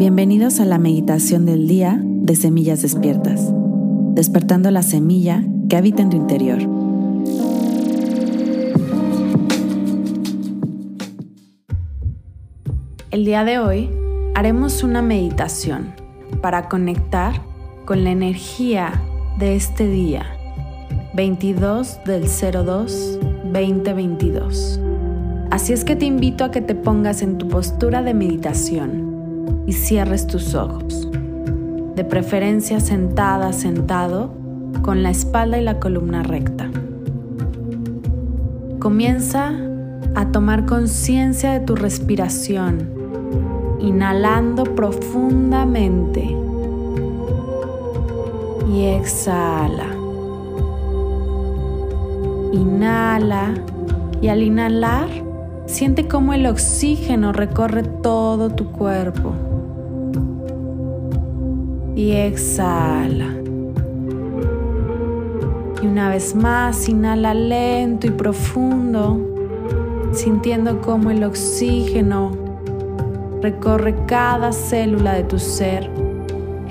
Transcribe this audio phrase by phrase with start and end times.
[0.00, 3.52] Bienvenidos a la meditación del día de Semillas Despiertas,
[4.14, 6.58] despertando la semilla que habita en tu interior.
[13.10, 13.90] El día de hoy
[14.34, 15.92] haremos una meditación
[16.40, 17.42] para conectar
[17.84, 19.02] con la energía
[19.38, 20.24] de este día,
[21.12, 23.18] 22 del 02
[23.52, 24.80] 2022.
[25.50, 29.09] Así es que te invito a que te pongas en tu postura de meditación
[29.72, 31.08] cierres tus ojos.
[31.94, 34.32] De preferencia sentada, sentado,
[34.82, 36.70] con la espalda y la columna recta.
[38.78, 39.52] Comienza
[40.14, 42.88] a tomar conciencia de tu respiración,
[43.80, 46.36] inhalando profundamente
[48.72, 49.86] y exhala.
[52.52, 53.54] Inhala
[54.20, 55.08] y al inhalar
[55.70, 59.32] Siente cómo el oxígeno recorre todo tu cuerpo.
[61.94, 63.34] Y exhala.
[65.82, 69.18] Y una vez más, inhala lento y profundo,
[70.12, 72.32] sintiendo cómo el oxígeno
[73.42, 75.90] recorre cada célula de tu ser,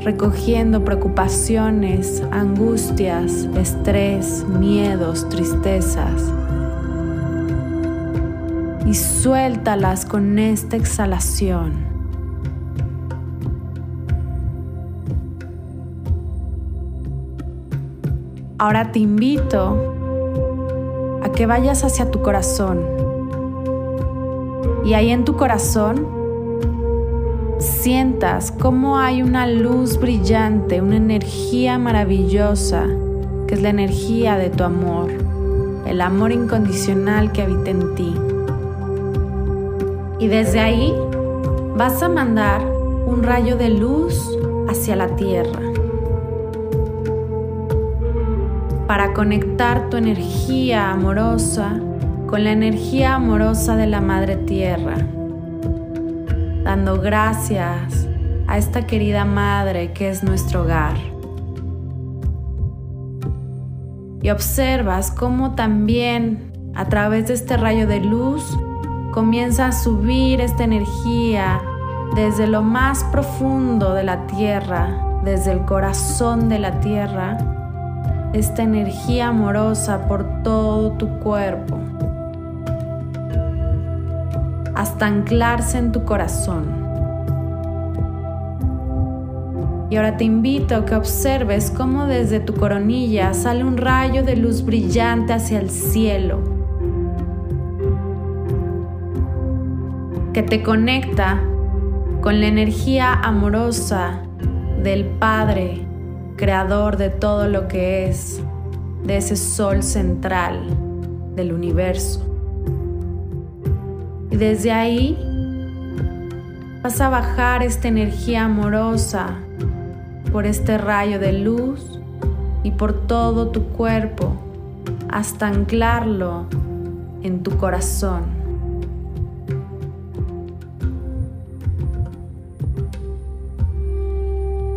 [0.04, 6.32] recogiendo preocupaciones, angustias, estrés, miedos, tristezas
[8.86, 11.89] y suéltalas con esta exhalación.
[18.60, 19.96] Ahora te invito
[21.24, 22.82] a que vayas hacia tu corazón
[24.84, 26.06] y ahí en tu corazón
[27.60, 32.86] sientas cómo hay una luz brillante, una energía maravillosa,
[33.48, 35.10] que es la energía de tu amor,
[35.86, 38.14] el amor incondicional que habita en ti.
[40.20, 40.94] Y desde ahí
[41.78, 42.62] vas a mandar
[43.06, 44.38] un rayo de luz
[44.68, 45.69] hacia la tierra
[48.90, 51.80] para conectar tu energía amorosa
[52.26, 54.96] con la energía amorosa de la Madre Tierra,
[56.64, 58.08] dando gracias
[58.48, 60.96] a esta querida Madre que es nuestro hogar.
[64.24, 68.58] Y observas cómo también a través de este rayo de luz
[69.12, 71.62] comienza a subir esta energía
[72.16, 77.59] desde lo más profundo de la tierra, desde el corazón de la tierra,
[78.34, 81.80] esta energía amorosa por todo tu cuerpo,
[84.76, 86.66] hasta anclarse en tu corazón.
[89.90, 94.36] Y ahora te invito a que observes cómo desde tu coronilla sale un rayo de
[94.36, 96.60] luz brillante hacia el cielo
[100.34, 101.42] que te conecta
[102.22, 104.22] con la energía amorosa
[104.84, 105.86] del Padre,
[106.40, 108.40] creador de todo lo que es,
[109.04, 110.62] de ese sol central
[111.36, 112.26] del universo.
[114.32, 115.18] Y desde ahí
[116.82, 119.36] vas a bajar esta energía amorosa
[120.32, 122.00] por este rayo de luz
[122.64, 124.32] y por todo tu cuerpo
[125.10, 126.46] hasta anclarlo
[127.22, 128.40] en tu corazón.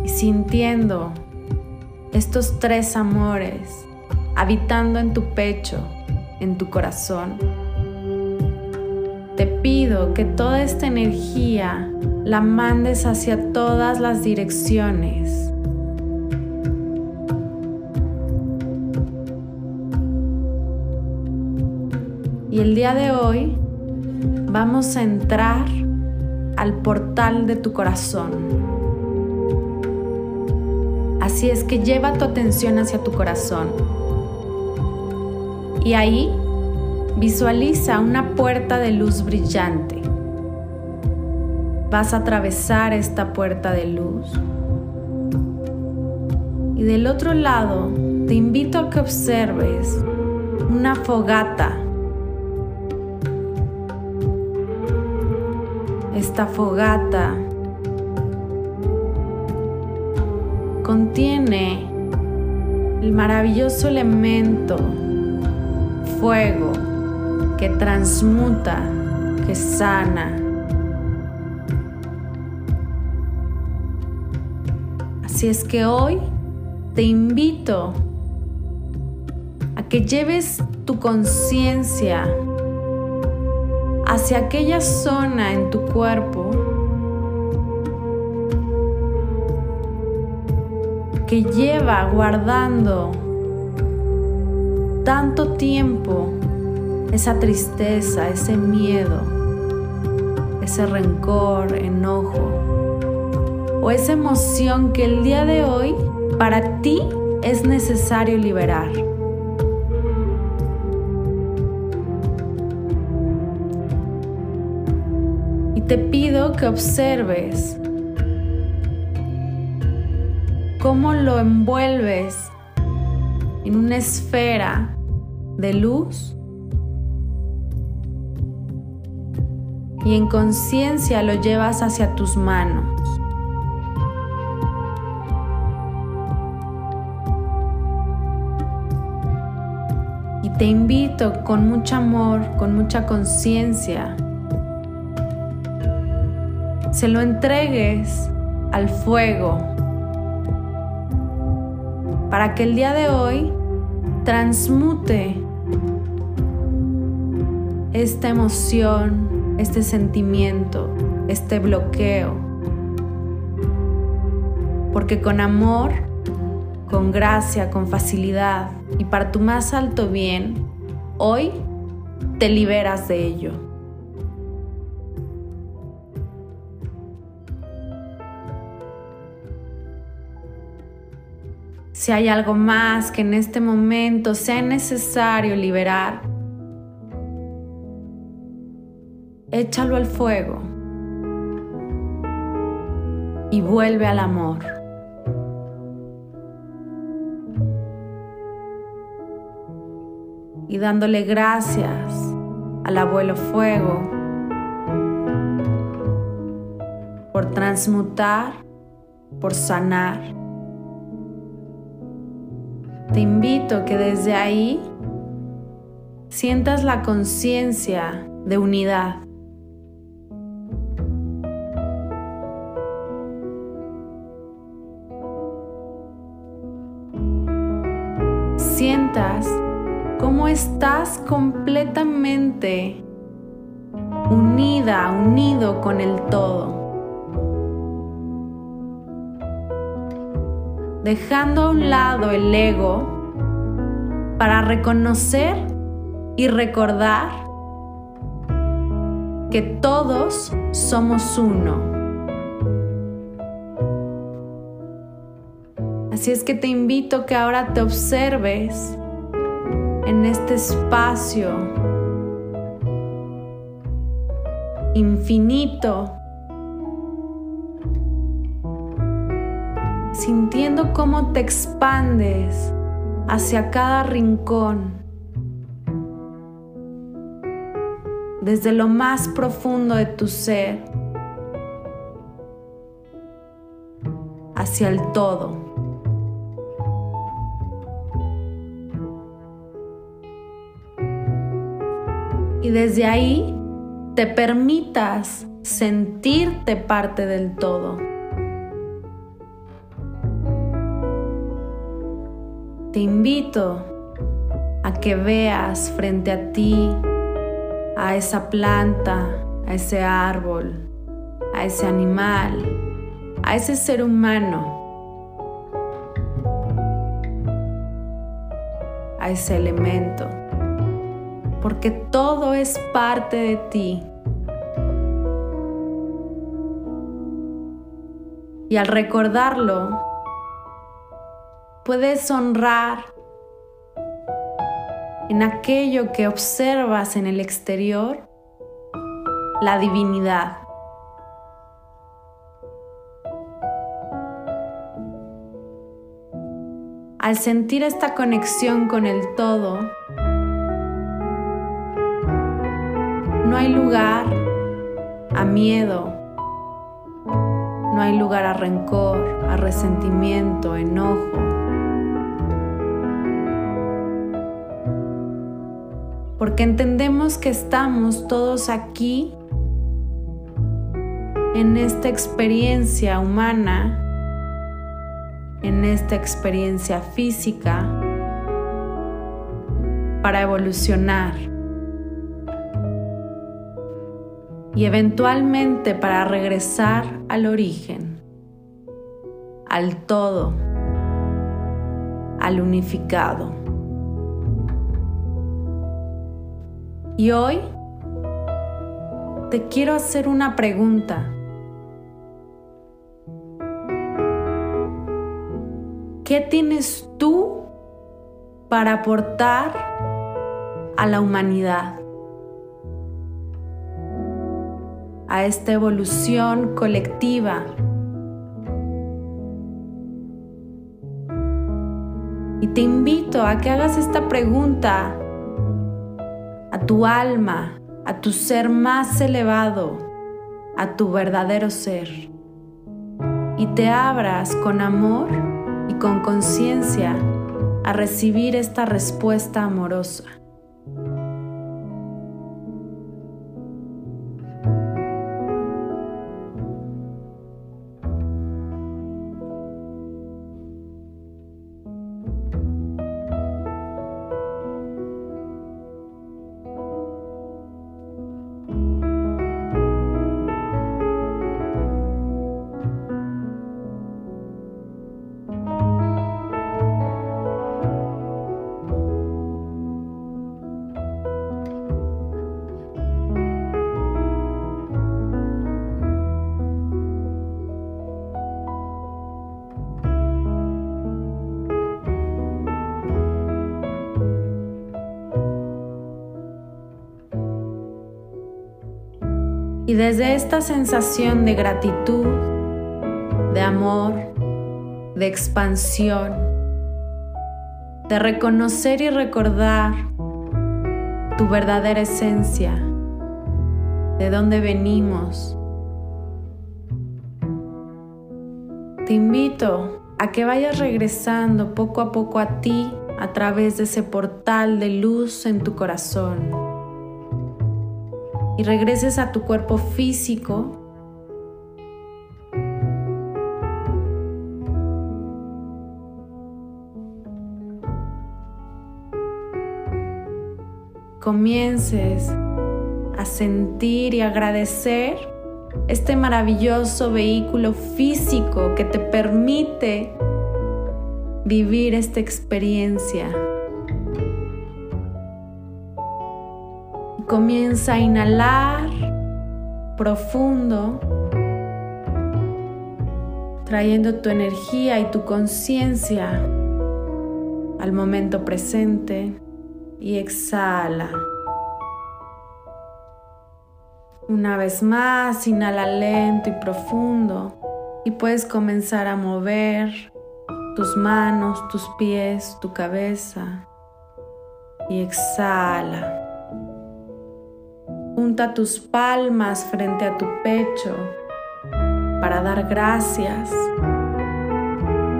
[0.05, 1.11] sintiendo
[2.13, 3.85] estos tres amores
[4.35, 5.79] habitando en tu pecho,
[6.39, 7.37] en tu corazón.
[9.35, 11.91] Te pido que toda esta energía
[12.23, 15.51] la mandes hacia todas las direcciones.
[22.51, 23.57] Y el día de hoy
[24.45, 25.65] vamos a entrar
[26.57, 28.72] al portal de tu corazón.
[31.43, 33.67] Así es que lleva tu atención hacia tu corazón.
[35.83, 36.31] Y ahí
[37.17, 40.01] visualiza una puerta de luz brillante.
[41.91, 44.31] Vas a atravesar esta puerta de luz.
[46.77, 47.91] Y del otro lado
[48.25, 49.99] te invito a que observes
[50.69, 51.77] una fogata.
[56.15, 57.35] Esta fogata
[60.83, 61.89] contiene
[63.01, 64.77] el maravilloso elemento
[66.19, 66.73] fuego
[67.57, 68.83] que transmuta,
[69.47, 70.37] que sana.
[75.23, 76.19] Así es que hoy
[76.93, 77.93] te invito
[79.75, 82.27] a que lleves tu conciencia
[84.05, 86.72] hacia aquella zona en tu cuerpo
[91.33, 93.09] que lleva guardando
[95.03, 96.29] tanto tiempo
[97.11, 99.19] esa tristeza, ese miedo,
[100.61, 102.51] ese rencor, enojo
[103.81, 105.95] o esa emoción que el día de hoy
[106.37, 107.01] para ti
[107.41, 108.91] es necesario liberar.
[115.73, 117.79] Y te pido que observes
[120.83, 122.51] cómo lo envuelves
[123.63, 124.93] en una esfera
[125.57, 126.35] de luz
[130.03, 132.83] y en conciencia lo llevas hacia tus manos.
[140.43, 144.17] Y te invito con mucho amor, con mucha conciencia,
[146.91, 148.29] se lo entregues
[148.73, 149.72] al fuego
[152.33, 153.53] para que el día de hoy
[154.23, 155.35] transmute
[157.93, 160.89] esta emoción, este sentimiento,
[161.27, 162.33] este bloqueo.
[164.93, 165.91] Porque con amor,
[166.89, 170.55] con gracia, con facilidad y para tu más alto bien,
[171.19, 171.51] hoy
[172.39, 173.62] te liberas de ello.
[182.03, 186.21] Si hay algo más que en este momento sea necesario liberar,
[189.49, 190.61] échalo al fuego
[193.51, 194.59] y vuelve al amor.
[200.67, 202.13] Y dándole gracias
[202.83, 204.11] al abuelo fuego
[207.31, 208.55] por transmutar,
[209.39, 210.42] por sanar
[213.11, 214.79] te invito que desde ahí
[216.29, 219.17] sientas la conciencia de unidad.
[228.57, 229.47] Sientas
[230.19, 233.03] cómo estás completamente
[234.31, 236.72] unida, unido con el todo.
[241.03, 245.55] Dejando a un lado el ego para reconocer
[246.37, 247.29] y recordar
[249.51, 251.93] que todos somos uno.
[256.11, 258.97] Así es que te invito que ahora te observes
[260.05, 261.49] en este espacio
[264.95, 266.22] infinito
[270.25, 272.73] sintiendo cómo te expandes
[273.27, 274.93] hacia cada rincón,
[278.41, 280.81] desde lo más profundo de tu ser,
[284.55, 285.57] hacia el todo.
[292.61, 293.53] Y desde ahí
[294.15, 298.12] te permitas sentirte parte del todo.
[302.93, 303.83] Te invito
[304.83, 306.95] a que veas frente a ti
[307.97, 309.29] a esa planta,
[309.65, 310.91] a ese árbol,
[311.55, 312.53] a ese animal,
[313.41, 314.61] a ese ser humano,
[319.19, 320.29] a ese elemento,
[321.63, 324.03] porque todo es parte de ti.
[328.69, 330.12] Y al recordarlo,
[331.83, 333.05] puedes honrar
[335.29, 338.27] en aquello que observas en el exterior
[339.61, 340.57] la divinidad.
[347.19, 349.79] Al sentir esta conexión con el todo,
[353.45, 354.25] no hay lugar
[355.33, 356.13] a miedo,
[357.25, 361.42] no hay lugar a rencor, a resentimiento, enojo.
[366.43, 369.33] Porque entendemos que estamos todos aquí
[371.55, 373.97] en esta experiencia humana,
[375.61, 377.89] en esta experiencia física,
[380.21, 381.33] para evolucionar
[384.75, 388.21] y eventualmente para regresar al origen,
[389.69, 390.53] al todo,
[392.41, 393.52] al unificado.
[397.15, 397.59] Y hoy
[399.51, 401.29] te quiero hacer una pregunta.
[406.23, 407.65] ¿Qué tienes tú
[408.67, 409.73] para aportar
[410.97, 411.99] a la humanidad?
[415.27, 417.63] A esta evolución colectiva.
[422.61, 425.19] Y te invito a que hagas esta pregunta
[426.85, 429.97] tu alma, a tu ser más elevado,
[430.77, 432.09] a tu verdadero ser.
[433.57, 435.29] Y te abras con amor
[435.87, 437.15] y con conciencia
[437.85, 440.25] a recibir esta respuesta amorosa.
[489.93, 492.25] Y desde esta sensación de gratitud,
[493.53, 494.15] de amor,
[495.15, 496.33] de expansión,
[498.09, 499.93] de reconocer y recordar
[501.37, 502.73] tu verdadera esencia,
[504.17, 505.55] de dónde venimos,
[509.05, 514.01] te invito a que vayas regresando poco a poco a ti a través de ese
[514.01, 516.62] portal de luz en tu corazón
[518.57, 520.79] y regreses a tu cuerpo físico.
[531.19, 532.29] Comiences
[533.17, 535.15] a sentir y agradecer
[535.87, 540.11] este maravilloso vehículo físico que te permite
[541.45, 543.27] vivir esta experiencia.
[547.33, 548.91] Comienza a inhalar
[549.97, 550.99] profundo,
[553.65, 556.29] trayendo tu energía y tu conciencia
[557.79, 559.33] al momento presente
[559.99, 561.09] y exhala.
[564.29, 567.57] Una vez más, inhala lento y profundo
[568.05, 569.91] y puedes comenzar a mover
[570.75, 573.67] tus manos, tus pies, tu cabeza
[574.87, 576.22] y exhala.
[578.15, 580.95] Junta tus palmas frente a tu pecho
[582.21, 583.49] para dar gracias.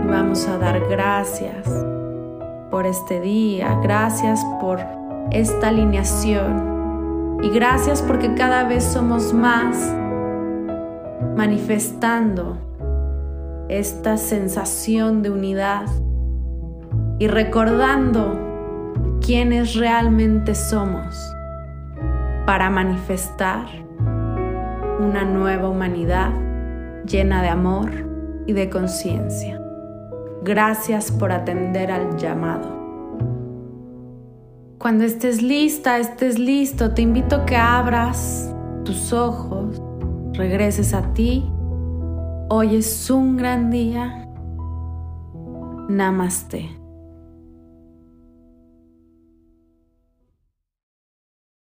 [0.07, 1.67] Vamos a dar gracias
[2.69, 4.79] por este día, gracias por
[5.31, 7.39] esta alineación.
[7.41, 9.75] Y gracias porque cada vez somos más
[11.35, 12.57] manifestando
[13.69, 15.87] esta sensación de unidad
[17.17, 18.37] y recordando
[19.19, 21.32] quiénes realmente somos
[22.45, 23.65] para manifestar
[24.99, 26.31] una nueva humanidad
[27.05, 27.91] llena de amor
[28.45, 29.59] y de conciencia.
[30.43, 32.83] Gracias por atender al llamado.
[34.77, 39.81] Cuando estés lista, estés listo, te invito a que abras tus ojos,
[40.33, 41.49] regreses a ti.
[42.49, 44.27] Hoy es un gran día.
[45.87, 46.82] Namaste.